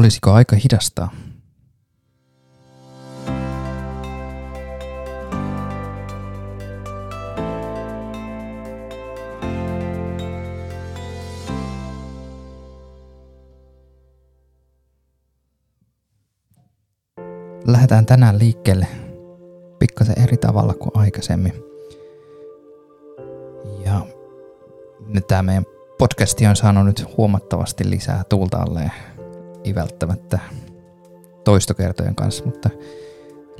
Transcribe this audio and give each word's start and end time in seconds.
Olisiko 0.00 0.32
aika 0.32 0.56
hidastaa? 0.56 1.10
Lähdetään 17.66 18.06
tänään 18.06 18.38
liikkeelle 18.38 18.86
pikkasen 19.78 20.22
eri 20.22 20.36
tavalla 20.36 20.74
kuin 20.74 20.90
aikaisemmin. 20.94 21.52
Ja 23.84 24.06
nyt 25.06 25.26
tämä 25.26 25.42
meidän 25.42 25.64
podcasti 25.98 26.46
on 26.46 26.56
saanut 26.56 26.84
nyt 26.84 27.16
huomattavasti 27.16 27.90
lisää 27.90 28.24
tuulta 28.28 28.58
alle. 28.58 28.90
Ei 29.64 29.74
välttämättä 29.74 30.38
toistokertojen 31.44 32.14
kanssa, 32.14 32.44
mutta 32.44 32.70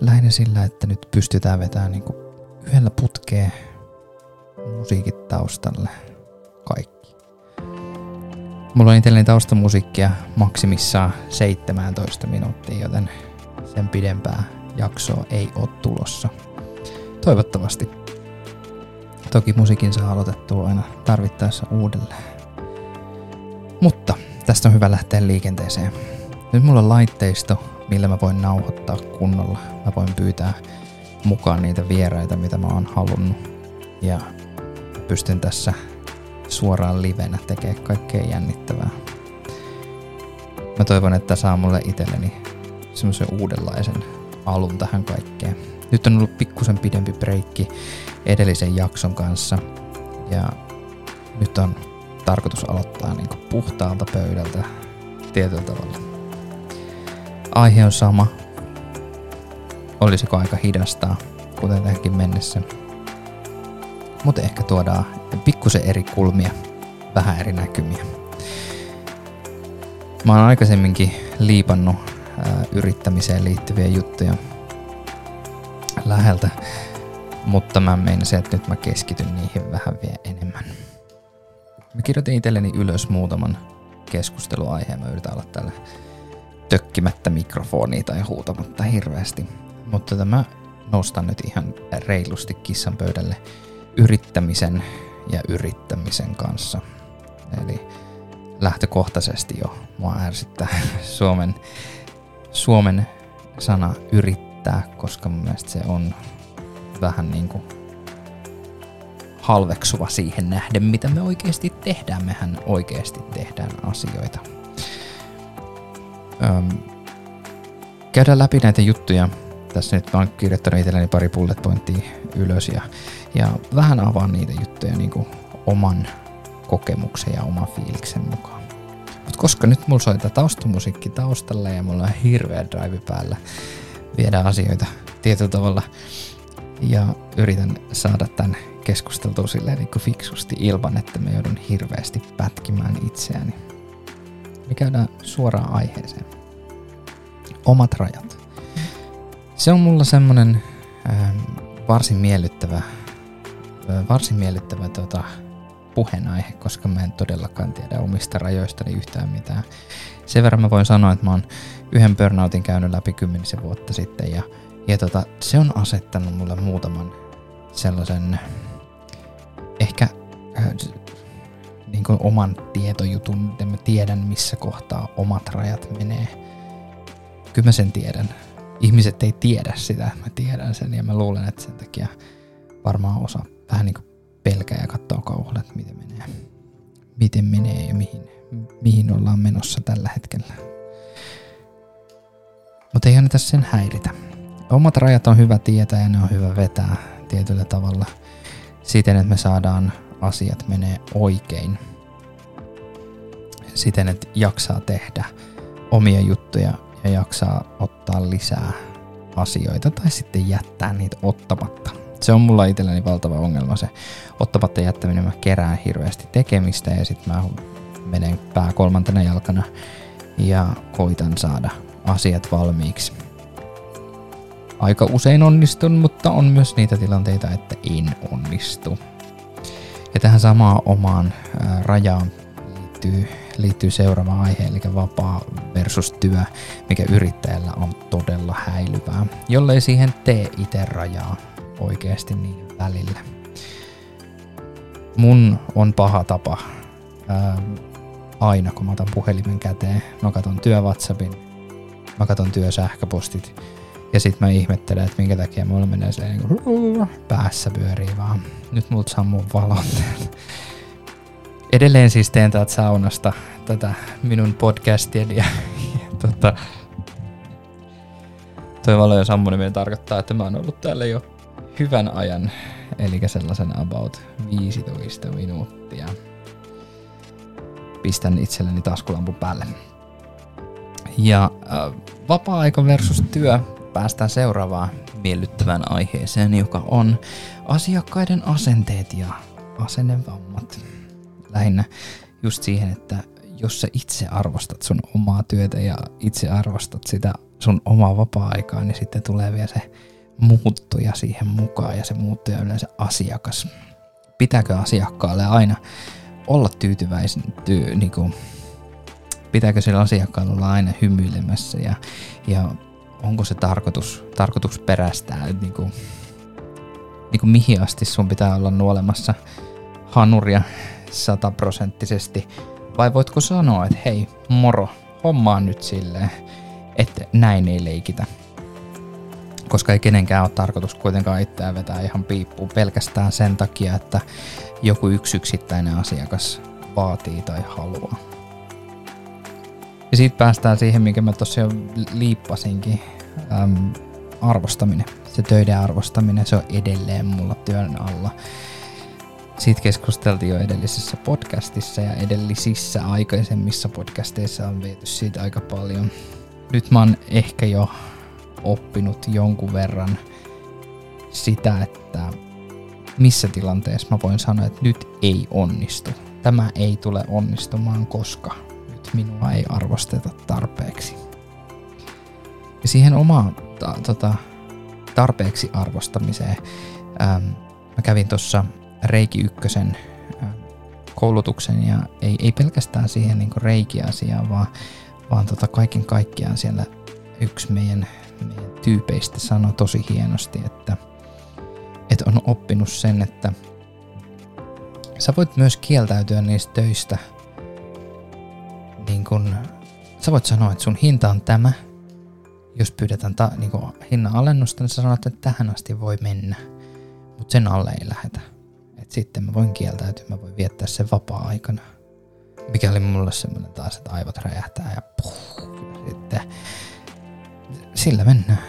lähinnä 0.00 0.30
sillä, 0.30 0.64
että 0.64 0.86
nyt 0.86 1.08
pystytään 1.10 1.60
vetämään 1.60 1.92
niin 1.92 2.04
yhdellä 2.66 2.91
putkeen 2.91 3.52
musiikit 4.78 5.28
taustalle 5.28 5.88
kaikki. 6.64 7.16
Mulla 8.74 8.91
on 8.91 8.96
itselleni 8.96 9.24
taustamusiikkia 9.24 10.10
maksimissaan 10.36 11.12
17 11.28 12.27
minuuttia, 12.27 12.78
joten 12.78 13.10
sen 13.74 13.88
pidempää 13.88 14.42
jaksoa 14.77 15.24
ei 15.30 15.48
ole 15.56 15.69
tulossa. 15.82 16.28
Toivottavasti. 17.24 17.91
Toki 19.32 19.52
musiikin 19.56 19.92
saa 19.92 20.12
aloitettua 20.12 20.69
aina 20.69 20.82
tarvittaessa 21.05 21.66
uudelleen. 21.70 22.24
Mutta 23.80 24.14
tästä 24.50 24.68
on 24.68 24.74
hyvä 24.74 24.90
lähteä 24.90 25.27
liikenteeseen. 25.27 25.92
Nyt 26.52 26.62
mulla 26.62 26.80
on 26.80 26.88
laitteisto, 26.88 27.64
millä 27.88 28.08
mä 28.08 28.19
voin 28.22 28.42
nauhoittaa 28.42 28.97
kunnolla. 28.97 29.58
Mä 29.86 29.92
voin 29.97 30.14
pyytää 30.16 30.52
mukaan 31.25 31.62
niitä 31.62 31.88
vieraita, 31.88 32.36
mitä 32.36 32.58
mä 32.58 32.66
oon 32.66 32.86
halunnut. 32.86 33.36
Ja 34.02 34.20
pystyn 35.08 35.41
tässä 35.41 35.72
suoraan 36.48 37.02
livenä 37.02 37.38
tekemään 37.47 37.83
kaikkea 37.83 38.25
jännittävää. 38.25 38.91
Mä 40.78 40.84
toivon, 40.84 41.14
että 41.14 41.36
saa 41.36 41.56
mulle 41.56 41.80
itselleni 41.84 42.42
semmoisen 42.94 43.28
uudenlaisen 43.41 44.05
alun 44.47 44.78
tähän 44.78 45.05
kaikkeen. 45.05 45.56
Nyt 45.91 46.06
on 46.06 46.16
ollut 46.16 46.38
pikkusen 46.38 46.78
pidempi 46.78 47.12
breikki 47.12 47.69
edellisen 48.27 48.77
jakson 48.77 49.14
kanssa 49.14 49.58
ja 50.30 50.48
nyt 51.41 51.58
on 51.58 51.89
tarkoitus 52.24 52.64
aloittaa 52.64 53.14
niin 53.14 53.28
puhtaalta 53.50 54.04
pöydältä 54.12 54.64
tietyllä 55.32 55.62
tavalla. 55.62 55.98
Aihe 57.54 57.84
on 57.84 57.92
sama. 57.92 58.26
Olisiko 60.00 60.36
aika 60.36 60.56
hidastaa, 60.56 61.16
kuten 61.60 61.82
tähänkin 61.82 62.16
mennessä. 62.16 62.62
Mutta 64.24 64.42
ehkä 64.42 64.62
tuodaan 64.62 65.06
pikkusen 65.44 65.82
eri 65.82 66.02
kulmia, 66.02 66.50
vähän 67.14 67.41
eri 67.41 67.52
näkymiä. 67.52 68.04
Mä 70.24 70.32
oon 70.32 70.44
aikaisemminkin 70.44 71.14
liipannut 71.38 71.96
ää, 72.38 72.64
yrittämiseen 72.72 73.44
liittyviä 73.44 73.86
juttuja 73.86 74.34
läheltä, 76.04 76.50
mutta 77.46 77.80
mä 77.80 77.96
meinasin, 77.96 78.38
että 78.38 78.56
nyt 78.56 78.68
mä 78.68 78.76
keskityn 78.76 79.34
niihin 79.34 79.72
vähän 79.72 79.98
vielä 80.02 80.16
enemmän. 80.24 80.64
Mä 81.94 82.02
kirjoitin 82.02 82.34
itselleni 82.34 82.72
ylös 82.74 83.08
muutaman 83.08 83.58
keskusteluaiheen. 84.10 85.00
Mä 85.00 85.08
yritän 85.08 85.33
olla 85.33 85.44
tällä 85.52 85.72
tökkimättä 86.69 87.30
mikrofonia 87.30 88.02
tai 88.05 88.20
huutamatta 88.20 88.84
hirveästi. 88.84 89.47
Mutta 89.86 90.16
tämä 90.16 90.44
nostan 90.92 91.27
nyt 91.27 91.41
ihan 91.47 91.75
reilusti 92.06 92.54
kissan 92.54 92.97
pöydälle 92.97 93.37
yrittämisen 93.97 94.82
ja 95.32 95.41
yrittämisen 95.48 96.37
kanssa. 96.37 96.81
Eli 97.65 97.81
lähtökohtaisesti 98.60 99.59
jo 99.59 99.78
mua 99.98 100.16
ärsyttää 100.20 100.81
Suomen, 101.03 101.54
Suomen 102.53 103.06
sana 103.59 103.94
yrittää, 104.12 104.94
koska 104.97 105.28
mun 105.28 105.44
mielestä 105.44 105.70
se 105.70 105.81
on 105.86 106.15
vähän 107.00 107.31
niin 107.31 107.48
kuin 107.48 107.79
halveksuva 109.50 110.09
siihen 110.09 110.50
nähden, 110.50 110.83
mitä 110.83 111.09
me 111.09 111.22
oikeasti 111.22 111.71
tehdään. 111.71 112.25
Mehän 112.25 112.59
oikeasti 112.66 113.21
tehdään 113.34 113.71
asioita. 113.83 114.38
Öm, 116.44 116.69
käydään 118.12 118.39
läpi 118.39 118.59
näitä 118.59 118.83
juttuja. 118.83 119.28
Tässä 119.75 119.97
nyt 119.97 120.12
mä 120.12 120.19
oon 120.19 120.28
kirjoittanut 120.28 120.81
itselleni 120.81 121.06
pari 121.06 121.28
bullet 121.28 121.62
pointtia 121.62 121.99
ylös 122.37 122.69
ja, 122.69 122.83
ja 123.34 123.49
vähän 123.75 124.00
avaan 124.00 124.33
niitä 124.33 124.53
juttuja 124.53 124.97
niin 124.97 125.10
kuin 125.10 125.27
oman 125.66 126.09
kokemuksen 126.66 127.34
ja 127.34 127.43
oman 127.43 127.69
fiiliksen 127.77 128.22
mukaan. 128.31 128.62
Mutta 129.15 129.39
koska 129.39 129.66
nyt 129.66 129.89
mulla 129.89 130.03
soi 130.03 130.19
taustamusiikki 130.19 131.09
taustalla 131.09 131.69
ja 131.69 131.83
mulla 131.83 132.03
on 132.03 132.12
hirveä 132.25 132.65
drive 132.71 133.00
päällä 133.00 133.37
viedä 134.16 134.39
asioita 134.39 134.87
tietyllä 135.22 135.50
tavalla 135.50 135.83
ja 136.81 137.06
yritän 137.37 137.78
saada 137.93 138.27
tämän 138.37 138.56
keskusteltua 138.84 139.46
silleen 139.46 139.78
niin 139.78 139.88
kuin 139.88 140.02
fiksusti 140.02 140.56
ilman, 140.58 140.96
että 140.96 141.18
mä 141.18 141.30
joudun 141.30 141.56
hirveästi 141.56 142.22
pätkimään 142.36 142.96
itseäni. 143.06 143.54
Me 144.68 144.74
käydään 144.74 145.08
suoraan 145.22 145.72
aiheeseen. 145.72 146.24
Omat 147.64 147.94
rajat. 147.94 148.38
Se 149.56 149.72
on 149.72 149.80
mulla 149.80 150.04
semmonen 150.04 150.62
äh, 151.10 151.34
varsin 151.88 152.16
miellyttävä, 152.16 152.76
äh, 152.76 154.08
varsin 154.08 154.36
miellyttävä 154.36 154.88
tota, 154.88 155.24
puheenaihe, 155.94 156.52
koska 156.52 156.88
mä 156.88 157.04
en 157.04 157.12
todellakaan 157.12 157.72
tiedä 157.72 158.00
omista 158.00 158.38
rajoistani 158.38 158.92
yhtään 158.92 159.28
mitään. 159.28 159.62
Sen 160.26 160.42
verran 160.42 160.60
mä 160.60 160.70
voin 160.70 160.86
sanoa, 160.86 161.12
että 161.12 161.24
mä 161.24 161.30
oon 161.30 161.42
yhden 161.92 162.16
burnoutin 162.16 162.62
käynyt 162.62 162.91
läpi 162.91 163.12
kymmenisen 163.12 163.62
vuotta 163.62 163.92
sitten 163.92 164.30
ja, 164.30 164.42
ja 164.88 164.98
tota, 164.98 165.22
se 165.41 165.58
on 165.58 165.76
asettanut 165.76 166.36
mulle 166.36 166.56
muutaman 166.56 167.12
sellaisen 167.72 168.41
ehkä 169.80 170.08
äh, 170.58 170.64
niin 171.92 172.04
kuin 172.04 172.18
oman 172.22 172.56
tietojutun, 172.72 173.48
että 173.50 173.64
mä 173.64 173.76
tiedän 173.76 174.18
missä 174.18 174.56
kohtaa 174.56 175.08
omat 175.16 175.48
rajat 175.48 175.98
menee. 175.98 176.28
Kyllä 177.52 177.66
mä 177.66 177.72
sen 177.72 177.92
tiedän. 177.92 178.28
Ihmiset 178.80 179.22
ei 179.22 179.32
tiedä 179.32 179.72
sitä, 179.76 180.10
mä 180.20 180.26
tiedän 180.34 180.74
sen 180.74 180.94
ja 180.94 181.02
mä 181.02 181.14
luulen, 181.14 181.48
että 181.48 181.62
sen 181.62 181.72
takia 181.72 182.06
varmaan 182.84 183.24
osa 183.24 183.38
vähän 183.70 183.86
niin 183.86 183.94
kuin 183.94 184.06
pelkää 184.42 184.78
ja 184.80 184.86
katsoo 184.86 185.20
kauhulla, 185.20 185.60
että 185.60 185.72
miten 185.74 185.97
menee. 185.97 186.26
Miten 187.20 187.44
menee 187.44 187.86
ja 187.86 187.94
mihin, 187.94 188.20
mihin 188.82 189.12
ollaan 189.12 189.38
menossa 189.38 189.80
tällä 189.84 190.10
hetkellä. 190.14 190.54
Mutta 192.92 193.08
ei 193.08 193.16
anneta 193.16 193.38
sen 193.38 193.66
häiritä. 193.70 194.10
Omat 194.70 194.97
rajat 194.97 195.26
on 195.26 195.36
hyvä 195.36 195.58
tietää 195.58 196.02
ja 196.02 196.08
ne 196.08 196.18
on 196.22 196.30
hyvä 196.30 196.56
vetää 196.56 196.97
tietyllä 197.28 197.64
tavalla– 197.64 198.06
siten, 198.82 199.16
että 199.16 199.28
me 199.28 199.36
saadaan 199.36 199.92
asiat 200.20 200.68
menee 200.68 201.00
oikein. 201.14 201.78
Siten, 203.74 204.08
että 204.08 204.26
jaksaa 204.34 204.80
tehdä 204.80 205.24
omia 205.91 206.20
juttuja 206.20 206.72
ja 207.04 207.10
jaksaa 207.10 207.76
ottaa 207.80 208.30
lisää 208.30 208.72
asioita 209.36 209.91
tai 209.91 210.10
sitten 210.10 210.48
jättää 210.48 210.92
niitä 210.92 211.16
ottamatta. 211.22 211.91
Se 212.20 212.32
on 212.32 212.41
mulla 212.41 212.64
itselläni 212.64 213.04
valtava 213.04 213.34
ongelma 213.34 213.76
se 213.76 213.88
ottamatta 214.41 214.80
jättäminen. 214.80 215.24
Mä 215.24 215.32
kerään 215.41 215.78
hirveästi 215.84 216.26
tekemistä 216.32 216.91
ja 216.91 217.04
sitten 217.04 217.34
mä 217.34 217.42
menen 218.04 218.38
pää 218.54 218.72
kolmantena 218.72 219.22
jalkana 219.22 219.62
ja 220.38 220.66
koitan 220.97 221.38
saada 221.38 221.71
asiat 222.04 222.53
valmiiksi 222.53 223.12
aika 224.80 225.06
usein 225.12 225.42
onnistun, 225.42 225.92
mutta 225.92 226.30
on 226.30 226.44
myös 226.44 226.77
niitä 226.77 226.97
tilanteita, 226.97 227.50
että 227.50 227.74
en 227.91 228.10
onnistu. 228.32 228.98
Ja 230.15 230.21
tähän 230.21 230.41
samaan 230.41 230.82
omaan 230.86 231.32
rajaan 231.82 232.32
liittyy, 232.77 233.28
liittyy 233.59 233.91
seuraava 233.91 234.41
aihe, 234.41 234.65
eli 234.65 234.80
vapaa 234.94 235.41
versus 235.74 236.12
työ, 236.12 236.41
mikä 236.88 237.04
yrittäjällä 237.10 237.72
on 237.77 237.94
todella 238.10 238.56
häilyvää, 238.66 239.27
jollei 239.48 239.80
siihen 239.80 240.15
tee 240.24 240.50
itse 240.59 240.84
rajaa 240.84 241.36
oikeasti 241.80 242.34
niin 242.34 242.68
välillä. 242.78 243.21
Mun 245.16 245.59
on 245.74 245.92
paha 245.92 246.24
tapa 246.24 246.59
ää, 247.28 247.59
aina, 248.41 248.72
kun 248.72 248.86
mä 248.86 248.92
otan 248.92 249.09
puhelimen 249.15 249.59
käteen, 249.59 250.03
mä 250.22 250.33
katon 250.33 250.60
työ-WhatsAppin, 250.60 251.33
mä 252.18 252.26
katon 252.26 252.53
työsähköpostit, 252.53 253.60
ja 254.12 254.21
sit 254.21 254.41
mä 254.41 254.48
ihmettelen, 254.48 255.04
että 255.04 255.16
minkä 255.18 255.36
takia 255.36 255.65
mulla 255.65 255.86
menee 255.86 256.12
se 256.12 256.28
niin 256.28 257.09
päässä 257.28 257.71
pyörii 257.71 258.16
vaan. 258.16 258.40
Nyt 258.73 258.90
mut 258.90 259.09
sammuu 259.09 259.45
valot. 259.54 260.02
Edelleen 261.73 262.11
siis 262.11 262.30
teen 262.30 262.50
täältä 262.50 262.73
saunasta 262.73 263.33
tätä 263.64 263.95
minun 264.23 264.54
podcastia 264.54 265.26
ja 265.30 265.45
tota, 266.18 266.52
toi 268.85 268.99
valojen 268.99 269.25
sammuniminen 269.25 269.73
tarkoittaa, 269.73 270.18
että 270.18 270.35
mä 270.35 270.45
oon 270.45 270.57
ollut 270.57 270.80
täällä 270.80 271.07
jo 271.07 271.23
hyvän 271.78 272.14
ajan, 272.14 272.50
eli 272.99 273.21
sellaisen 273.26 273.78
about 273.78 274.23
15 274.61 275.28
minuuttia. 275.28 276.07
Pistän 278.02 278.38
itselleni 278.38 278.83
taskulampun 278.83 279.35
päälle. 279.35 279.66
Ja 281.18 281.50
äh, 281.73 281.92
vapaa-aika 282.28 282.85
versus 282.85 283.23
työ 283.33 283.61
päästään 283.92 284.31
seuraavaan 284.31 284.90
miellyttävään 285.25 285.92
aiheeseen, 285.92 286.54
joka 286.54 286.85
on 286.88 287.19
asiakkaiden 287.64 288.49
asenteet 288.49 289.12
ja 289.12 289.26
asennevammat. 289.78 290.81
Lähinnä 291.50 291.85
just 292.42 292.62
siihen, 292.62 292.90
että 292.90 293.16
jos 293.57 293.81
sä 293.81 293.88
itse 293.92 294.26
arvostat 294.26 294.83
sun 294.83 295.00
omaa 295.14 295.42
työtä 295.42 295.81
ja 295.81 295.97
itse 296.21 296.49
arvostat 296.49 297.07
sitä 297.07 297.33
sun 297.59 297.81
omaa 297.85 298.16
vapaa-aikaa, 298.16 298.85
niin 298.85 298.95
sitten 298.95 299.23
tulee 299.23 299.52
vielä 299.52 299.66
se 299.66 299.90
muuttuja 300.38 301.12
siihen 301.14 301.49
mukaan 301.49 301.99
ja 301.99 302.04
se 302.04 302.14
muuttuja 302.14 302.59
yleensä 302.59 302.88
asiakas. 302.99 303.69
Pitääkö 304.38 304.78
asiakkaalle 304.78 305.45
aina 305.45 305.76
olla 306.47 306.69
tyytyväisen, 306.69 307.43
työ, 307.64 307.95
niin 307.95 308.11
kuin, 308.11 308.35
pitääkö 309.52 309.81
sillä 309.81 310.00
asiakkaalla 310.00 310.52
olla 310.52 310.73
aina 310.73 310.93
hymyilemässä 311.02 311.78
ja, 311.78 311.95
ja 312.47 312.71
onko 313.23 313.45
se 313.45 313.55
tarkoitus, 313.55 314.25
tarkoitus 314.37 314.78
perästää, 314.78 315.47
että 315.47 315.62
niin 315.62 315.73
kuin, 315.73 315.93
niin 317.33 317.40
kuin 317.40 317.50
mihin 317.50 317.83
asti 317.83 318.05
sun 318.05 318.28
pitää 318.28 318.55
olla 318.55 318.71
nuolemassa 318.71 319.35
hanuria 320.11 320.62
sataprosenttisesti, 321.11 322.49
vai 322.99 323.14
voitko 323.14 323.40
sanoa, 323.40 323.85
että 323.85 323.99
hei, 324.05 324.28
moro, 324.49 324.88
hommaa 325.25 325.61
nyt 325.61 325.83
silleen, 325.83 326.31
että 326.97 327.25
näin 327.33 327.69
ei 327.69 327.85
leikitä. 327.85 328.26
Koska 329.69 329.93
ei 329.93 329.99
kenenkään 329.99 330.43
ole 330.43 330.50
tarkoitus 330.50 330.95
kuitenkaan 330.95 331.40
itseään 331.40 331.75
vetää 331.75 332.00
ihan 332.00 332.25
piippuun 332.25 332.69
pelkästään 332.75 333.33
sen 333.33 333.57
takia, 333.57 333.97
että 333.97 334.21
joku 334.83 335.09
yksi 335.09 335.37
yksittäinen 335.37 335.97
asiakas 335.97 336.61
vaatii 336.97 337.43
tai 337.43 337.61
haluaa. 337.69 338.17
Ja 340.11 340.16
siitä 340.16 340.37
päästään 340.37 340.78
siihen, 340.78 341.02
minkä 341.02 341.23
mä 341.23 341.33
tosiaan 341.33 341.90
liippasinkin, 342.12 343.00
äm, 343.62 343.92
arvostaminen. 344.40 345.07
Se 345.35 345.42
töiden 345.42 345.78
arvostaminen, 345.78 346.47
se 346.47 346.57
on 346.57 346.62
edelleen 346.68 347.26
mulla 347.26 347.54
työn 347.54 348.00
alla. 348.00 348.30
Siitä 349.59 349.80
keskusteltiin 349.80 350.50
jo 350.50 350.59
edellisessä 350.59 351.16
podcastissa 351.16 352.00
ja 352.00 352.14
edellisissä 352.14 353.07
aikaisemmissa 353.07 353.88
podcasteissa 353.88 354.68
on 354.68 354.83
viety 354.83 355.07
siitä 355.07 355.42
aika 355.42 355.61
paljon. 355.61 356.11
Nyt 356.73 356.90
mä 356.90 356.99
oon 356.99 357.16
ehkä 357.28 357.66
jo 357.66 357.88
oppinut 358.64 359.26
jonkun 359.28 359.73
verran 359.73 360.18
sitä, 361.30 361.83
että 361.83 362.28
missä 363.18 363.49
tilanteessa 363.49 364.09
mä 364.11 364.18
voin 364.23 364.38
sanoa, 364.38 364.66
että 364.66 364.80
nyt 364.83 365.09
ei 365.23 365.49
onnistu. 365.50 366.11
Tämä 366.42 366.71
ei 366.75 366.97
tule 366.97 367.25
onnistumaan, 367.28 368.07
koska 368.07 368.70
nyt 369.14 369.26
minua 369.26 369.52
ei 369.52 369.64
arvosteta 369.68 370.30
tarpeeksi. 370.47 371.14
Ja 372.83 372.88
siihen 372.88 373.14
omaan 373.14 373.57
ta, 373.78 373.95
tota, 374.07 374.35
tarpeeksi 375.14 375.71
arvostamiseen 375.73 376.57
ähm, 377.23 377.45
mä 377.97 378.02
kävin 378.02 378.28
tuossa 378.28 378.64
Reiki 379.04 379.40
Ykkösen 379.40 379.97
ähm, 380.42 380.50
koulutuksen 381.14 381.87
ja 381.87 381.99
ei, 382.21 382.37
ei 382.38 382.52
pelkästään 382.52 383.09
siihen 383.09 383.38
niin 383.38 383.50
Reiki-asiaan, 383.57 384.49
vaan, 384.49 384.66
vaan 385.30 385.47
tota 385.47 385.66
kaiken 385.66 386.04
kaikkiaan 386.04 386.57
siellä 386.57 386.85
yksi 387.40 387.73
meidän, 387.73 388.07
meidän 388.40 388.64
tyypeistä 388.83 389.40
sanoi 389.40 389.73
tosi 389.73 390.04
hienosti, 390.11 390.61
että, 390.66 390.97
että 392.11 392.25
on 392.26 392.42
oppinut 392.47 392.88
sen, 392.88 393.23
että 393.23 393.52
sä 395.18 395.33
voit 395.37 395.57
myös 395.57 395.76
kieltäytyä 395.76 396.42
niistä 396.42 396.73
töistä. 396.73 397.18
Kun, 399.30 399.54
sä 400.21 400.32
voit 400.32 400.47
sanoa, 400.47 400.73
että 400.73 400.85
sun 400.85 400.97
hinta 400.97 401.30
on 401.30 401.40
tämä. 401.40 401.73
Jos 402.75 402.90
pyydetään 402.90 403.35
ta, 403.35 403.50
niin 403.56 403.71
hinnan 404.11 404.37
alennusta, 404.37 404.85
niin 404.85 404.88
sä 404.88 405.02
sanot, 405.02 405.26
että 405.26 405.38
tähän 405.40 405.71
asti 405.71 406.00
voi 406.00 406.16
mennä. 406.21 406.56
Mutta 407.38 407.52
sen 407.52 407.68
alle 407.68 407.90
ei 407.90 408.09
lähetä. 408.09 408.40
Et 408.99 409.11
sitten 409.11 409.44
mä 409.44 409.54
voin 409.54 409.73
kieltäytyä, 409.73 410.25
mä 410.28 410.40
voin 410.42 410.56
viettää 410.56 410.87
sen 410.87 411.09
vapaa-aikana. 411.12 411.82
Mikä 412.73 412.90
oli 412.90 413.00
mulle 413.00 413.32
semmoinen 413.32 413.73
taas, 413.73 413.97
että 413.97 414.11
aivot 414.11 414.38
räjähtää 414.38 414.92
ja 414.97 415.02
puh, 415.23 415.35
sitten 416.09 416.40
sillä 417.94 418.25
mennään. 418.25 418.62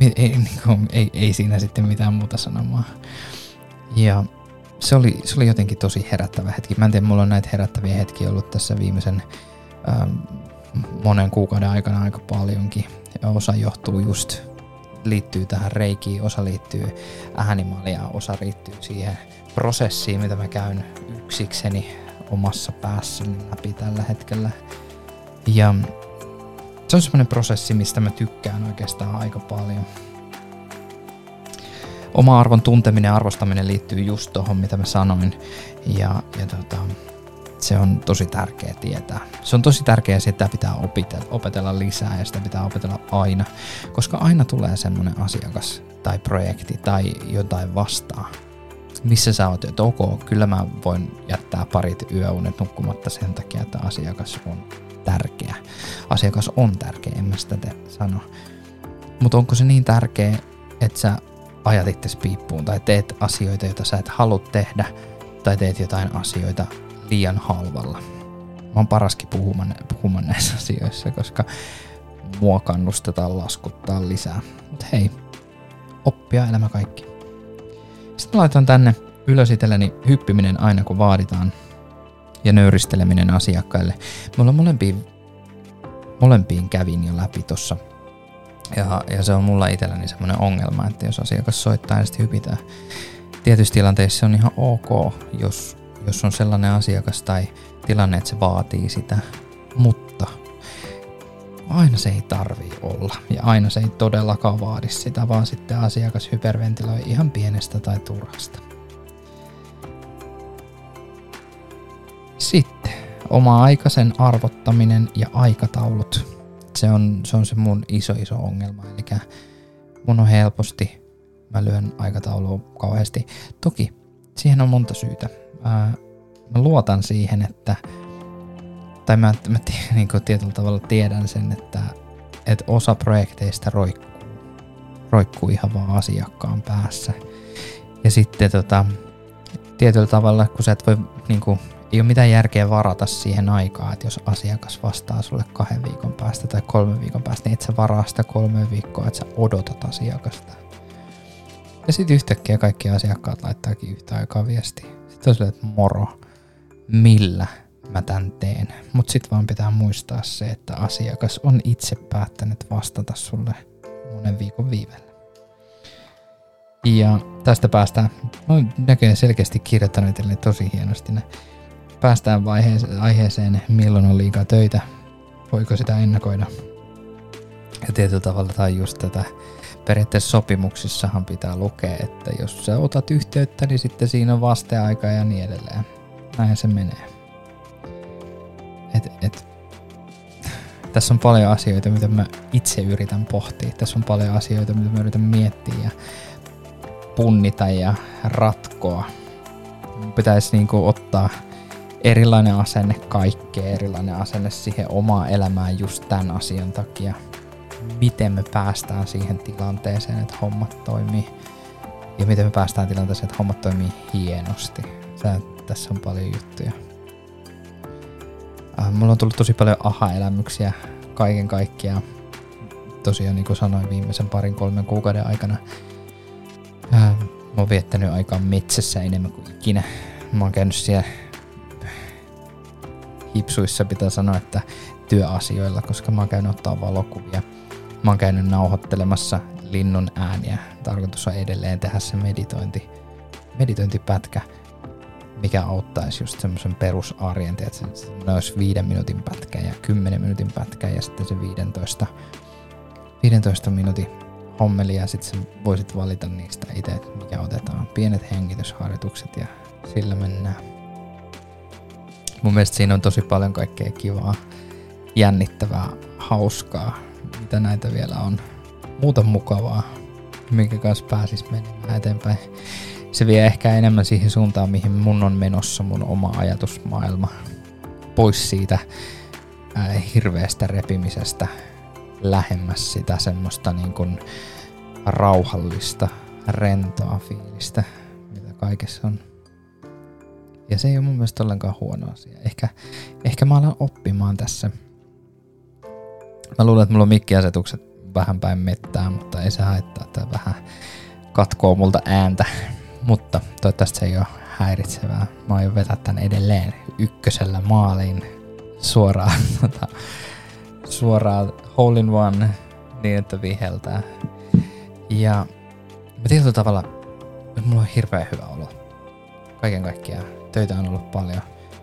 Ei, 0.00 0.28
niin 0.38 0.60
kuin, 0.64 0.88
ei, 0.92 1.10
ei 1.12 1.32
siinä 1.32 1.58
sitten 1.58 1.84
mitään 1.84 2.14
muuta 2.14 2.36
sanomaa. 2.36 2.84
Ja 3.96 4.24
se 4.80 4.96
oli, 4.96 5.20
se 5.24 5.36
oli 5.36 5.46
jotenkin 5.46 5.78
tosi 5.78 6.08
herättävä 6.12 6.50
hetki. 6.50 6.74
Mä 6.78 6.84
en 6.84 6.90
tiedä, 6.90 7.06
mulla 7.06 7.22
on 7.22 7.28
näitä 7.28 7.48
herättäviä 7.52 7.94
hetkiä 7.94 8.28
ollut 8.28 8.50
tässä 8.50 8.78
viimeisen 8.78 9.22
ähm, 9.88 10.10
monen 11.04 11.30
kuukauden 11.30 11.68
aikana 11.68 12.02
aika 12.02 12.18
paljonkin. 12.18 12.84
Ja 13.22 13.28
osa 13.28 13.54
johtuu 13.54 14.00
just, 14.00 14.42
liittyy 15.04 15.46
tähän 15.46 15.72
reikiin, 15.72 16.22
osa 16.22 16.44
liittyy 16.44 16.94
äänimalia, 17.36 18.00
osa 18.12 18.36
liittyy 18.40 18.74
siihen 18.80 19.18
prosessiin, 19.54 20.20
mitä 20.20 20.36
mä 20.36 20.48
käyn 20.48 20.84
yksikseni 21.16 21.96
omassa 22.30 22.72
päässäni 22.72 23.36
läpi 23.50 23.72
tällä 23.72 24.02
hetkellä. 24.02 24.50
Ja 25.46 25.74
se 26.88 26.96
on 26.96 27.02
semmoinen 27.02 27.26
prosessi, 27.26 27.74
mistä 27.74 28.00
mä 28.00 28.10
tykkään 28.10 28.64
oikeastaan 28.64 29.16
aika 29.16 29.38
paljon. 29.38 29.86
Oma 32.16 32.40
arvon 32.40 32.62
tunteminen 32.62 33.08
ja 33.08 33.16
arvostaminen 33.16 33.66
liittyy 33.66 34.00
just 34.00 34.32
tuohon, 34.32 34.56
mitä 34.56 34.76
mä 34.76 34.84
sanoin. 34.84 35.34
Ja, 35.86 36.22
ja 36.38 36.46
tota, 36.46 36.76
se 37.58 37.78
on 37.78 38.00
tosi 38.00 38.26
tärkeä 38.26 38.74
tietää. 38.80 39.20
Se 39.42 39.56
on 39.56 39.62
tosi 39.62 39.84
tärkeää, 39.84 40.16
että 40.16 40.24
sitä 40.30 40.48
pitää 40.48 40.74
opetella, 40.74 41.26
opetella 41.30 41.78
lisää 41.78 42.18
ja 42.18 42.24
sitä 42.24 42.40
pitää 42.40 42.64
opetella 42.64 43.00
aina, 43.10 43.44
koska 43.92 44.16
aina 44.16 44.44
tulee 44.44 44.76
semmoinen 44.76 45.20
asiakas 45.20 45.82
tai 46.02 46.18
projekti 46.18 46.76
tai 46.76 47.12
jotain 47.26 47.74
vastaan, 47.74 48.32
missä 49.04 49.32
sä 49.32 49.48
oot, 49.48 49.64
että 49.64 49.82
ok, 49.82 50.24
kyllä 50.24 50.46
mä 50.46 50.66
voin 50.84 51.16
jättää 51.28 51.66
parit 51.72 52.12
yöunet 52.12 52.60
nukkumatta 52.60 53.10
sen 53.10 53.34
takia, 53.34 53.62
että 53.62 53.78
asiakas 53.78 54.40
on 54.46 54.64
tärkeä. 55.04 55.54
Asiakas 56.10 56.50
on 56.56 56.78
tärkeä, 56.78 57.12
en 57.18 57.24
mä 57.24 57.36
sitä 57.36 57.56
te 57.56 57.72
sano. 57.88 58.20
Mutta 59.20 59.38
onko 59.38 59.54
se 59.54 59.64
niin 59.64 59.84
tärkeä, 59.84 60.38
että 60.80 60.98
sä 60.98 61.18
ajat 61.66 61.88
itse 61.88 62.18
piippuun 62.18 62.64
tai 62.64 62.80
teet 62.80 63.16
asioita, 63.20 63.66
joita 63.66 63.84
sä 63.84 63.96
et 63.96 64.08
halua 64.08 64.38
tehdä 64.38 64.84
tai 65.44 65.56
teet 65.56 65.80
jotain 65.80 66.16
asioita 66.16 66.66
liian 67.10 67.38
halvalla. 67.38 67.98
Mä 68.62 68.72
oon 68.76 68.88
paraskin 68.88 69.28
puhumaan, 69.28 69.74
puhumaan 69.94 70.26
näissä 70.26 70.56
asioissa, 70.60 71.10
koska 71.10 71.44
mua 72.40 72.60
kannustetaan 72.60 73.38
laskuttaa 73.38 74.08
lisää. 74.08 74.40
Mutta 74.70 74.86
hei, 74.92 75.10
oppia 76.04 76.46
elämä 76.46 76.68
kaikki. 76.68 77.06
Sitten 78.16 78.40
laitan 78.40 78.66
tänne 78.66 78.94
ylös 79.26 79.50
itselleni 79.50 79.92
hyppiminen 80.08 80.60
aina 80.60 80.84
kun 80.84 80.98
vaaditaan 80.98 81.52
ja 82.44 82.52
nöyristeleminen 82.52 83.30
asiakkaille. 83.30 83.94
Mulla 84.36 84.52
molempiin, 84.52 85.06
molempiin 86.20 86.68
kävin 86.68 87.04
jo 87.04 87.16
läpi 87.16 87.42
tossa. 87.42 87.76
Ja, 88.76 89.02
ja 89.10 89.22
se 89.22 89.34
on 89.34 89.44
mulla 89.44 89.66
itselläni 89.66 90.08
semmoinen 90.08 90.40
ongelma, 90.40 90.86
että 90.86 91.06
jos 91.06 91.18
asiakas 91.18 91.62
soittaa, 91.62 91.96
niin 91.96 92.06
sitten 92.06 92.26
hypitään. 92.26 92.58
Tietyissä 93.44 93.74
tilanteissa 93.74 94.26
on 94.26 94.34
ihan 94.34 94.50
ok, 94.56 95.14
jos, 95.38 95.76
jos 96.06 96.24
on 96.24 96.32
sellainen 96.32 96.70
asiakas 96.70 97.22
tai 97.22 97.48
tilanne, 97.86 98.16
että 98.16 98.30
se 98.30 98.40
vaatii 98.40 98.88
sitä. 98.88 99.18
Mutta 99.76 100.26
aina 101.68 101.98
se 101.98 102.08
ei 102.08 102.22
tarvii 102.22 102.72
olla. 102.82 103.14
Ja 103.30 103.42
aina 103.42 103.70
se 103.70 103.80
ei 103.80 103.88
todellakaan 103.88 104.60
vaadi 104.60 104.88
sitä, 104.88 105.28
vaan 105.28 105.46
sitten 105.46 105.78
asiakas 105.78 106.32
hyperventiloi 106.32 107.02
ihan 107.06 107.30
pienestä 107.30 107.80
tai 107.80 107.98
turhasta. 107.98 108.58
Sitten 112.38 112.92
oma 113.30 113.62
aikaisen 113.62 114.12
arvottaminen 114.18 115.08
ja 115.14 115.26
aikataulut. 115.32 116.35
Se 116.76 116.90
on, 116.90 117.20
se 117.24 117.36
on 117.36 117.46
se 117.46 117.54
mun 117.54 117.84
iso 117.88 118.12
iso 118.12 118.36
ongelma. 118.36 118.84
Eli 118.84 119.20
mun 120.06 120.20
on 120.20 120.26
helposti, 120.26 121.02
mä 121.50 121.64
lyön 121.64 121.92
aikataulua 121.98 122.58
kauheasti. 122.78 123.26
Toki 123.60 123.92
siihen 124.36 124.60
on 124.60 124.68
monta 124.68 124.94
syytä. 124.94 125.28
Ää, 125.62 125.92
mä 126.54 126.62
luotan 126.62 127.02
siihen, 127.02 127.42
että 127.42 127.76
tai 129.06 129.16
mä, 129.16 129.34
mä 129.48 129.58
niin 129.94 130.08
tietyllä 130.24 130.52
tavalla 130.52 130.78
tiedän 130.78 131.28
sen, 131.28 131.52
että, 131.52 131.80
että 132.46 132.64
osa 132.66 132.94
projekteista 132.94 133.70
roikkuu, 133.70 134.10
roikkuu 135.10 135.48
ihan 135.48 135.74
vaan 135.74 135.90
asiakkaan 135.90 136.62
päässä. 136.62 137.12
Ja 138.04 138.10
sitten 138.10 138.50
tota, 138.50 138.84
tietyllä 139.78 140.06
tavalla, 140.06 140.46
kun 140.46 140.64
sä 140.64 140.72
et 140.72 140.86
voi 140.86 140.96
niin 141.28 141.40
kuin, 141.40 141.58
ei 141.92 142.00
ole 142.00 142.06
mitään 142.06 142.30
järkeä 142.30 142.70
varata 142.70 143.06
siihen 143.06 143.48
aikaa, 143.48 143.92
että 143.92 144.06
jos 144.06 144.20
asiakas 144.26 144.82
vastaa 144.82 145.22
sulle 145.22 145.44
kahden 145.52 145.82
viikon 145.82 146.12
päästä 146.12 146.46
tai 146.46 146.62
kolmen 146.66 147.00
viikon 147.00 147.22
päästä, 147.22 147.48
niin 147.48 147.54
et 147.54 147.62
sä 147.62 147.72
varaa 147.76 148.04
sitä 148.06 148.24
kolme 148.24 148.70
viikkoa, 148.70 149.06
että 149.06 149.18
sä 149.18 149.26
odotat 149.36 149.84
asiakasta. 149.84 150.52
Ja 151.86 151.92
sitten 151.92 152.14
yhtäkkiä 152.14 152.58
kaikki 152.58 152.90
asiakkaat 152.90 153.42
laittaakin 153.42 153.92
yhtä 153.92 154.16
aikaa 154.16 154.46
viestiä. 154.46 154.86
Sitten 155.08 155.30
on 155.30 155.34
silleen, 155.34 155.54
että 155.54 155.66
moro, 155.66 156.06
millä 156.88 157.46
mä 157.90 158.02
tän 158.02 158.32
teen. 158.32 158.68
Mutta 158.92 159.12
sitten 159.12 159.30
vaan 159.30 159.46
pitää 159.46 159.70
muistaa 159.70 160.22
se, 160.22 160.44
että 160.44 160.76
asiakas 160.76 161.40
on 161.42 161.60
itse 161.64 161.96
päättänyt 161.96 162.66
vastata 162.70 163.12
sulle 163.16 163.54
monen 164.14 164.38
viikon 164.38 164.70
viivellä. 164.70 165.06
Ja 166.84 167.18
tästä 167.44 167.68
päästään, 167.68 168.10
mä 168.48 168.54
näköjään 168.86 169.16
selkeästi 169.16 169.58
kirjoittanut 169.58 170.16
tosi 170.40 170.70
hienosti 170.72 171.12
ne. 171.12 171.22
Päästään 172.00 172.44
vaiheeseen, 172.44 173.00
aiheeseen, 173.00 173.62
milloin 173.68 174.06
on 174.06 174.18
liikaa 174.18 174.44
töitä, 174.44 174.80
voiko 175.52 175.76
sitä 175.76 175.98
ennakoida. 175.98 176.46
Ja 177.86 177.92
tietyllä 177.92 178.20
tavalla 178.20 178.52
tai 178.52 178.76
just 178.76 178.98
tätä 178.98 179.24
periaatteessa 179.86 180.30
sopimuksissahan 180.30 181.24
pitää 181.24 181.56
lukea, 181.56 181.96
että 182.00 182.30
jos 182.40 182.66
sä 182.66 182.78
otat 182.78 183.10
yhteyttä, 183.10 183.66
niin 183.66 183.78
sitten 183.78 184.08
siinä 184.08 184.34
on 184.34 184.40
vasteaika 184.40 185.06
ja 185.06 185.24
niin 185.24 185.44
edelleen. 185.44 185.86
Näin 186.38 186.56
se 186.56 186.68
menee. 186.68 187.06
Et, 188.94 189.12
et, 189.22 189.48
tässä 190.92 191.14
on 191.14 191.18
paljon 191.18 191.52
asioita, 191.52 191.88
mitä 191.88 192.08
mä 192.08 192.26
itse 192.52 192.82
yritän 192.82 193.26
pohtia. 193.26 193.70
Tässä 193.78 193.98
on 193.98 194.04
paljon 194.04 194.34
asioita, 194.36 194.74
mitä 194.74 194.90
mä 194.90 195.00
yritän 195.00 195.20
miettiä 195.20 195.74
ja 195.84 195.90
punnita 197.16 197.68
ja 197.68 197.94
ratkoa. 198.24 199.04
Pitäisi 200.14 200.56
niinku 200.56 200.88
ottaa 200.88 201.28
erilainen 202.04 202.54
asenne 202.54 202.94
kaikkeen, 202.94 203.74
erilainen 203.74 204.14
asenne 204.14 204.50
siihen 204.50 204.86
omaan 204.88 205.28
elämään 205.28 205.78
just 205.78 206.08
tämän 206.08 206.30
asian 206.30 206.72
takia. 206.72 207.14
Miten 208.00 208.32
me 208.32 208.42
päästään 208.52 209.06
siihen 209.06 209.38
tilanteeseen, 209.38 210.18
että 210.18 210.34
hommat 210.42 210.84
toimii. 210.84 211.28
Ja 212.18 212.26
miten 212.26 212.46
me 212.46 212.50
päästään 212.50 212.88
tilanteeseen, 212.88 213.24
että 213.24 213.36
hommat 213.38 213.60
toimii 213.60 213.92
hienosti. 214.14 214.82
Sä, 215.22 215.40
tässä 215.66 215.90
on 215.90 216.00
paljon 216.00 216.32
juttuja. 216.32 216.72
Äh, 218.80 218.92
mulla 218.92 219.12
on 219.12 219.18
tullut 219.18 219.36
tosi 219.36 219.54
paljon 219.54 219.76
aha-elämyksiä 219.84 220.72
kaiken 221.14 221.48
kaikkiaan. 221.48 222.02
Tosiaan 223.02 223.34
niin 223.34 223.44
kuin 223.44 223.56
sanoin 223.56 223.90
viimeisen 223.90 224.28
parin 224.28 224.54
kolmen 224.54 224.84
kuukauden 224.84 225.26
aikana. 225.26 225.56
Äh, 226.94 227.00
mä 227.30 227.56
oon 227.56 227.68
viettänyt 227.68 228.12
aikaa 228.12 228.38
metsässä 228.38 229.02
enemmän 229.02 229.32
kuin 229.32 229.46
ikinä. 229.50 229.82
Mä 230.32 230.44
oon 230.44 230.52
käynyt 230.52 230.74
siellä 230.74 231.04
hipsuissa 233.36 233.84
pitää 233.84 234.10
sanoa, 234.10 234.36
että 234.36 234.60
työasioilla, 235.08 235.82
koska 235.82 236.12
mä 236.12 236.20
oon 236.20 236.28
käynyt 236.28 236.50
ottaa 236.50 236.80
valokuvia. 236.80 237.42
Mä 238.02 238.10
oon 238.10 238.18
käynyt 238.18 238.46
nauhoittelemassa 238.46 239.40
linnun 239.62 240.08
ääniä. 240.14 240.58
Tarkoitus 240.82 241.26
on 241.26 241.34
edelleen 241.34 241.80
tehdä 241.80 241.98
se 241.98 242.16
meditointi, 242.16 242.88
meditointipätkä, 243.58 244.40
mikä 245.42 245.62
auttaisi 245.62 246.22
just 246.22 246.40
semmoisen 246.40 246.74
perusarjen, 246.74 247.56
että 247.60 247.78
se 247.94 248.12
olisi 248.34 248.58
viiden 248.58 248.84
minuutin 248.84 249.22
pätkä 249.22 249.58
ja 249.58 249.74
kymmenen 249.82 250.20
minuutin 250.20 250.52
pätkä 250.54 250.88
ja 250.88 251.02
sitten 251.02 251.26
se 251.26 251.40
15, 251.40 252.06
15 253.22 253.70
minuutin 253.70 254.06
hommeli 254.60 254.94
ja 254.94 255.06
sitten 255.06 255.46
voisit 255.64 255.96
valita 255.96 256.28
niistä 256.28 256.66
itse, 256.74 257.00
mikä 257.22 257.40
otetaan. 257.40 257.86
Pienet 257.86 258.30
hengitysharjoitukset 258.30 259.36
ja 259.36 259.46
sillä 259.94 260.14
mennään. 260.14 260.75
Mun 262.42 262.54
mielestä 262.54 262.76
siinä 262.76 262.94
on 262.94 263.00
tosi 263.00 263.22
paljon 263.22 263.52
kaikkea 263.52 263.92
kivaa, 263.92 264.34
jännittävää, 265.16 265.88
hauskaa, 266.18 266.98
mitä 267.40 267.60
näitä 267.60 267.92
vielä 267.92 268.16
on. 268.16 268.40
Muuta 269.02 269.22
mukavaa, 269.22 269.82
minkä 270.50 270.78
kanssa 270.78 271.04
pääsis 271.04 271.50
menemään 271.50 271.96
eteenpäin. 271.96 272.38
Se 273.12 273.26
vie 273.26 273.46
ehkä 273.46 273.74
enemmän 273.74 274.04
siihen 274.04 274.30
suuntaan, 274.30 274.70
mihin 274.70 274.92
mun 274.92 275.22
on 275.22 275.32
menossa 275.32 275.82
mun 275.82 276.04
oma 276.04 276.32
ajatusmaailma. 276.36 277.28
Pois 278.14 278.50
siitä 278.50 278.78
hirveästä 280.14 280.66
repimisestä 280.66 281.46
lähemmäs 282.20 282.92
sitä 282.92 283.18
semmoista 283.18 283.72
niin 283.72 283.92
kuin 283.92 284.18
rauhallista, 285.06 286.08
rentoa 286.48 287.20
fiilistä, 287.28 287.84
mitä 288.34 288.52
kaikessa 288.52 289.06
on. 289.06 289.18
Ja 290.70 290.78
se 290.78 290.88
ei 290.88 290.96
ole 290.96 291.04
mun 291.04 291.14
mielestä 291.14 291.42
ollenkaan 291.42 291.74
huono 291.80 292.12
asia. 292.12 292.38
Ehkä, 292.44 292.68
ehkä 293.24 293.44
mä 293.44 293.56
alan 293.56 293.76
oppimaan 293.80 294.36
tässä. 294.36 294.70
Mä 296.58 296.64
luulen, 296.64 296.82
että 296.82 296.92
mulla 296.92 297.02
on 297.02 297.08
mikkiasetukset 297.08 297.82
vähän 298.14 298.40
päin 298.40 298.58
mettää, 298.58 299.10
mutta 299.10 299.42
ei 299.42 299.50
se 299.50 299.62
haittaa, 299.62 300.04
että 300.04 300.26
vähän 300.32 300.54
katkoo 301.32 301.74
multa 301.74 302.00
ääntä. 302.04 302.44
Mutta 303.02 303.40
toivottavasti 303.62 303.98
se 303.98 304.06
ei 304.06 304.16
ole 304.16 304.26
häiritsevää. 304.58 305.26
Mä 305.48 305.54
aion 305.54 305.74
vetää 305.74 305.96
tän 305.96 306.18
edelleen 306.18 306.74
ykkösellä 306.98 307.60
maaliin 307.60 308.22
suoraan, 308.78 309.40
tota, 309.60 309.86
suoraan 310.84 311.52
hole 311.76 312.00
in 312.00 312.10
one 312.10 312.50
niin, 313.02 313.18
että 313.18 313.42
viheltää. 313.42 314.02
Ja 315.10 315.46
mä 316.18 316.28
tietyllä 316.28 316.52
tavalla, 316.52 316.82
mulla 317.64 317.80
on 317.80 317.86
hirveän 317.86 318.26
hyvä 318.32 318.46
olo. 318.46 318.68
Kaiken 319.60 319.82
kaikkiaan 319.82 320.35
töitä 320.56 320.78
on 320.78 320.88
ollut 320.88 321.10
paljon. 321.10 321.42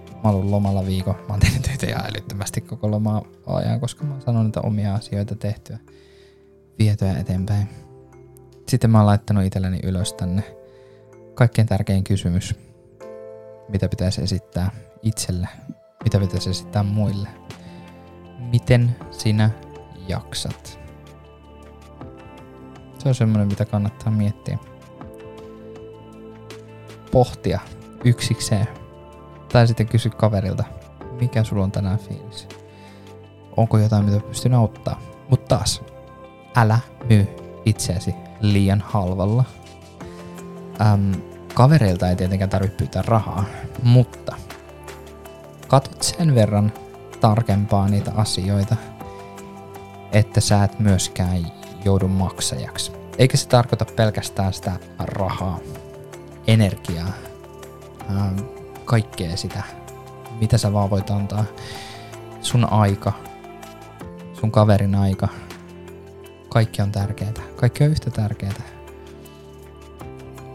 Mä 0.09 0.19
oon 0.23 0.35
ollut 0.35 0.49
lomalla 0.49 0.85
viikon. 0.85 1.15
Mä 1.15 1.27
oon 1.29 1.39
tehnyt 1.39 1.61
töitä 1.61 1.87
ihan 1.87 2.05
älyttömästi 2.05 2.61
koko 2.61 2.91
lomaa 2.91 3.21
ajan, 3.45 3.79
koska 3.79 4.03
mä 4.03 4.13
oon 4.13 4.21
sanonut 4.21 4.45
niitä 4.45 4.61
omia 4.61 4.95
asioita 4.95 5.35
tehtyä, 5.35 5.79
vietyä 6.79 7.13
eteenpäin. 7.19 7.69
Sitten 8.67 8.89
mä 8.89 8.97
oon 8.97 9.05
laittanut 9.05 9.43
itselleni 9.43 9.79
ylös 9.83 10.13
tänne 10.13 10.43
kaikkein 11.33 11.67
tärkein 11.67 12.03
kysymys, 12.03 12.55
mitä 13.69 13.89
pitäisi 13.89 14.21
esittää 14.21 14.71
itselle, 15.01 15.47
mitä 16.03 16.19
pitäisi 16.19 16.49
esittää 16.49 16.83
muille. 16.83 17.29
Miten 18.39 18.95
sinä 19.11 19.49
jaksat? 20.07 20.79
Se 22.97 23.09
on 23.09 23.15
semmoinen, 23.15 23.47
mitä 23.47 23.65
kannattaa 23.65 24.13
miettiä. 24.13 24.57
Pohtia 27.11 27.59
yksikseen. 28.03 28.67
Tai 29.51 29.67
sitten 29.67 29.87
kysy 29.87 30.09
kaverilta, 30.09 30.63
mikä 31.19 31.43
sulla 31.43 31.63
on 31.63 31.71
tänään 31.71 31.99
fiilis. 31.99 32.47
Onko 33.57 33.77
jotain, 33.77 34.05
mitä 34.05 34.19
pystyn 34.19 34.53
auttaa. 34.53 34.99
Mutta 35.29 35.57
taas, 35.57 35.81
älä 36.55 36.79
myy 37.09 37.27
itseäsi 37.65 38.15
liian 38.41 38.81
halvalla. 38.81 39.43
Ähm, 40.81 41.11
kavereilta 41.53 42.09
ei 42.09 42.15
tietenkään 42.15 42.49
tarvitse 42.49 42.77
pyytää 42.77 43.01
rahaa, 43.01 43.43
mutta 43.83 44.35
katot 45.67 46.03
sen 46.03 46.35
verran 46.35 46.73
tarkempaa 47.21 47.89
niitä 47.89 48.11
asioita, 48.15 48.75
että 50.11 50.41
sä 50.41 50.63
et 50.63 50.79
myöskään 50.79 51.51
joudu 51.85 52.07
maksajaksi. 52.07 52.91
Eikä 53.17 53.37
se 53.37 53.47
tarkoita 53.47 53.85
pelkästään 53.85 54.53
sitä 54.53 54.71
rahaa, 54.99 55.59
energiaa, 56.47 57.13
ähm, 58.09 58.39
kaikkea 58.85 59.37
sitä, 59.37 59.63
mitä 60.39 60.57
sä 60.57 60.73
vaan 60.73 60.89
voit 60.89 61.09
antaa. 61.09 61.45
Sun 62.41 62.73
aika, 62.73 63.13
sun 64.33 64.51
kaverin 64.51 64.95
aika, 64.95 65.27
kaikki 66.49 66.81
on 66.81 66.91
tärkeää. 66.91 67.33
Kaikki 67.55 67.83
on 67.83 67.89
yhtä 67.89 68.11
tärkeää. 68.11 68.53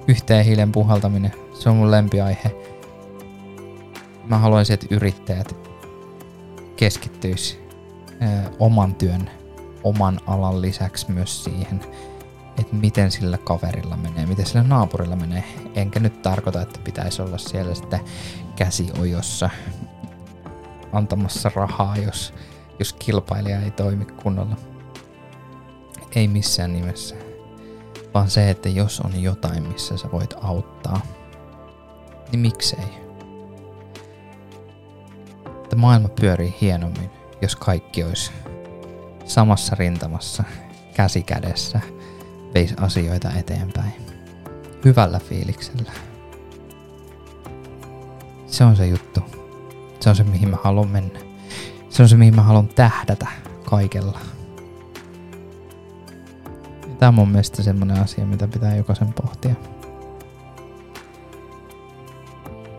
Yhteen 0.09 0.45
hiilen 0.45 0.73
puhaltaminen, 0.73 1.33
se 1.55 1.69
on 1.69 1.77
mun 1.77 1.91
lempiaihe. 1.91 2.57
Mä 4.25 4.39
haluaisin, 4.39 4.75
että 4.75 4.87
yrittäjät 4.91 5.57
keskittyisi 6.77 7.69
oman 8.59 8.95
työn, 8.95 9.31
oman 9.85 10.21
alan 10.27 10.61
lisäksi 10.63 11.13
myös 11.13 11.45
siihen, 11.45 11.81
että 12.59 12.77
miten 12.77 13.11
sillä 13.11 13.39
kaverilla 13.39 13.97
menee, 13.97 14.27
miten 14.27 14.47
sillä 14.47 14.63
naapurilla 14.63 15.17
menee. 15.17 15.45
Enkä 15.75 16.01
nyt 16.01 16.23
tarkoita, 16.23 16.63
että 16.63 16.81
pitäisi 16.85 17.23
olla 17.23 17.39
siellä 17.39 17.75
sitten 17.75 18.01
käsiojossa 18.57 19.51
antamassa 20.93 21.51
rahaa, 21.55 21.97
jos, 21.97 22.35
jos 22.79 22.93
kilpailija 22.93 23.61
ei 23.61 23.71
toimi 23.71 24.05
kunnolla. 24.05 24.57
Ei 26.15 26.29
missään 26.29 26.73
nimessä. 26.73 27.17
Vaan 28.15 28.31
se, 28.31 28.51
että 28.51 28.69
jos 28.69 29.01
on 29.01 29.23
jotain, 29.23 29.69
missä 29.69 29.97
sä 29.97 30.09
voit 30.13 30.35
auttaa, 30.43 31.01
niin 32.33 32.41
miksei? 32.41 33.09
Että 35.47 35.77
maailma 35.77 36.09
pyörii 36.09 36.55
hienommin, 36.61 37.11
jos 37.43 37.57
kaikki 37.57 38.05
olisi 38.05 38.31
samassa 39.25 39.75
rintamassa, 39.75 40.45
käsi 40.95 41.23
kädessä– 41.23 41.81
veisi 42.55 42.75
asioita 42.81 43.31
eteenpäin. 43.33 43.93
Hyvällä 44.85 45.19
fiiliksellä. 45.19 45.93
Se 48.47 48.65
on 48.65 48.77
se 48.77 48.87
juttu. 48.87 49.21
Se 50.01 50.11
on 50.11 50.17
se, 50.17 50.25
mihin 50.25 50.49
mä 50.49 50.57
haluan 50.63 50.89
mennä. 50.89 51.21
Se 51.89 52.03
on 52.03 52.09
se, 52.09 52.17
mihin 52.17 52.35
mä 52.35 52.43
haluan 52.43 52.69
tähdätä 52.69 53.27
kaikella. 53.65 54.19
Tämä 56.99 57.09
on 57.09 57.15
mun 57.15 57.29
mielestä 57.29 57.63
semmonen 57.63 58.03
asia, 58.03 58.27
mitä 58.27 58.49
pitää 58.49 58.77
jokaisen 58.77 59.13
pohtia. 59.13 59.55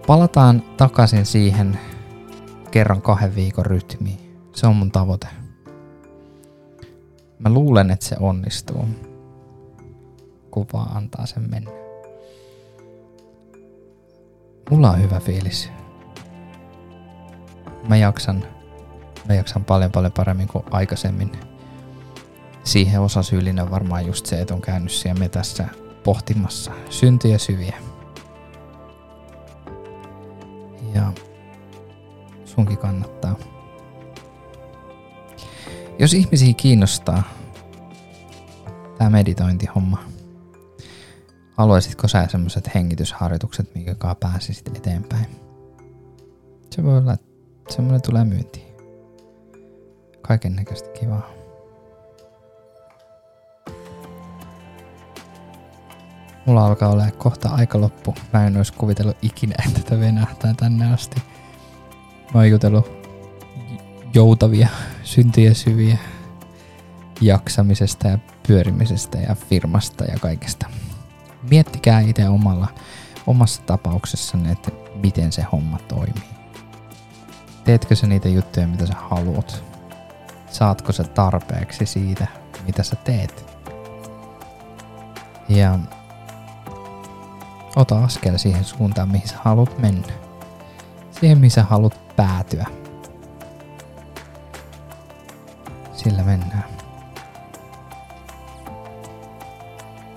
Palataan 0.07 0.63
takaisin 0.77 1.25
siihen 1.25 1.79
kerran 2.71 3.01
kahden 3.01 3.35
viikon 3.35 3.65
rytmiin. 3.65 4.39
Se 4.53 4.67
on 4.67 4.75
mun 4.75 4.91
tavoite. 4.91 5.27
Mä 7.39 7.49
luulen, 7.49 7.91
että 7.91 8.05
se 8.05 8.15
onnistuu, 8.19 8.85
kun 10.59 10.67
vaan 10.79 10.97
antaa 10.97 11.25
sen 11.25 11.49
mennä. 11.49 11.71
Mulla 14.69 14.91
on 14.91 15.01
hyvä 15.01 15.19
fiilis. 15.19 15.69
Mä 17.87 17.97
jaksan, 17.97 18.45
mä 19.27 19.35
jaksan 19.35 19.65
paljon 19.65 19.91
paljon 19.91 20.11
paremmin 20.11 20.47
kuin 20.47 20.63
aikaisemmin. 20.71 21.31
Siihen 22.63 23.01
osa 23.01 23.23
syyllinen 23.23 23.71
varmaan 23.71 24.05
just 24.05 24.25
se, 24.25 24.41
että 24.41 24.53
on 24.53 24.61
käynyt 24.61 24.91
siellä 24.91 25.19
metässä 25.19 25.67
pohtimassa 26.03 26.71
syntiä 26.89 27.37
syviä. 27.37 27.75
Ja 30.93 31.13
sunkin 32.45 32.77
kannattaa. 32.77 33.35
Jos 35.99 36.13
ihmisiä 36.13 36.53
kiinnostaa 36.53 37.23
tämä 38.97 39.09
meditointihomma, 39.09 40.03
haluaisitko 41.59 42.07
sä 42.07 42.27
semmoiset 42.31 42.75
hengitysharjoitukset, 42.75 43.75
minkä 43.75 43.95
pääsisit 44.19 44.77
eteenpäin? 44.77 45.25
Se 46.71 46.83
voi 46.83 46.97
olla, 46.97 47.13
että 47.13 47.27
semmoinen 47.69 48.01
tulee 48.01 48.25
myyntiin. 48.25 48.75
Kaiken 50.21 50.55
näköistä 50.55 50.89
kivaa. 50.99 51.29
Mulla 56.45 56.65
alkaa 56.65 56.89
olla 56.89 57.11
kohta 57.17 57.49
aika 57.49 57.81
loppu. 57.81 58.15
Mä 58.33 58.47
en 58.47 58.57
olisi 58.57 58.73
kuvitellut 58.73 59.17
ikinä, 59.21 59.55
että 59.67 59.79
tätä 59.79 59.99
venähtää 59.99 60.53
tänne 60.53 60.93
asti. 60.93 61.21
Mä 62.33 62.39
oon 62.39 62.49
jutellut 62.49 62.91
joutavia, 64.13 64.69
syntiä 65.03 65.53
syviä 65.53 65.97
jaksamisesta 67.21 68.07
ja 68.07 68.19
pyörimisestä 68.47 69.17
ja 69.17 69.35
firmasta 69.35 70.05
ja 70.05 70.19
kaikesta. 70.19 70.78
Miettikää 71.49 71.99
itse 71.99 72.29
omalla, 72.29 72.67
omassa 73.27 73.61
tapauksessanne, 73.61 74.51
että 74.51 74.71
miten 75.03 75.31
se 75.31 75.45
homma 75.51 75.77
toimii. 75.87 76.29
Teetkö 77.63 77.95
sä 77.95 78.07
niitä 78.07 78.29
juttuja, 78.29 78.67
mitä 78.67 78.85
sä 78.85 78.93
haluat? 79.09 79.63
Saatko 80.51 80.91
sä 80.91 81.03
tarpeeksi 81.03 81.85
siitä, 81.85 82.27
mitä 82.65 82.83
sä 82.83 82.95
teet? 82.95 83.45
Ja 85.49 85.79
ota 87.75 88.03
askel 88.03 88.37
siihen 88.37 88.65
suuntaan, 88.65 89.09
mihin 89.09 89.27
sä 89.27 89.35
haluat 89.43 89.79
mennä. 89.79 90.13
Siihen, 91.11 91.37
mihin 91.37 91.51
sä 91.51 91.63
haluat 91.63 92.15
päätyä. 92.15 92.65
Sillä 95.93 96.23
mennään. 96.23 96.65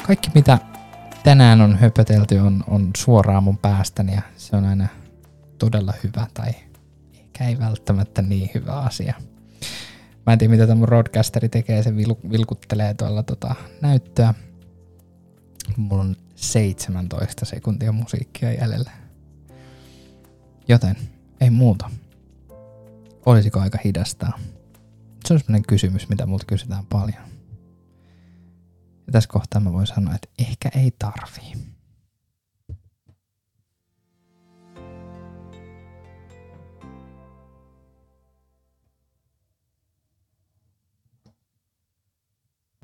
Kaikki 0.07 0.31
mitä 0.35 0.59
tänään 1.25 1.61
on 1.61 1.79
höpötelty 1.79 2.39
on, 2.39 2.65
on 2.69 2.91
suoraan 2.97 3.45
mun 3.45 3.59
päästäni 3.59 4.15
ja 4.15 4.23
se 4.37 4.57
on 4.57 4.65
aina 4.65 4.89
todella 5.59 5.93
hyvä 6.05 6.27
tai 6.35 6.51
ehkä 7.15 7.49
ei 7.49 7.59
välttämättä 7.59 8.23
niin 8.23 8.51
hyvä 8.55 8.73
asia. 8.73 9.15
Mä 10.27 10.33
en 10.33 10.39
tiedä 10.39 10.51
mitä 10.51 10.67
tämä 10.67 10.79
mun 10.79 10.89
roadcasteri 10.89 11.49
tekee, 11.49 11.83
se 11.83 11.97
vil, 11.97 12.15
vilkuttelee 12.31 12.95
tuolla 12.95 13.23
tota 13.23 13.55
näyttöä. 13.81 14.35
Mulla 15.77 16.03
on 16.03 16.17
17 16.35 17.45
sekuntia 17.45 17.93
musiikkia 17.93 18.53
jäljellä. 18.53 18.91
Joten 20.69 20.97
ei 21.41 21.51
muuta. 21.51 21.91
Olisiko 23.27 23.61
aika 23.61 23.79
hidastaa? 23.85 24.39
Se 25.25 25.35
on 25.35 25.41
sellainen 25.41 25.67
kysymys, 25.69 26.09
mitä 26.09 26.27
multa 26.27 26.45
kysytään 26.47 26.87
paljon. 26.87 27.32
Ja 29.07 29.13
tässä 29.13 29.29
kohtaa 29.33 29.61
mä 29.61 29.73
voin 29.73 29.87
sanoa, 29.87 30.15
että 30.15 30.29
ehkä 30.39 30.71
ei 30.75 30.91
tarvii. 30.99 31.72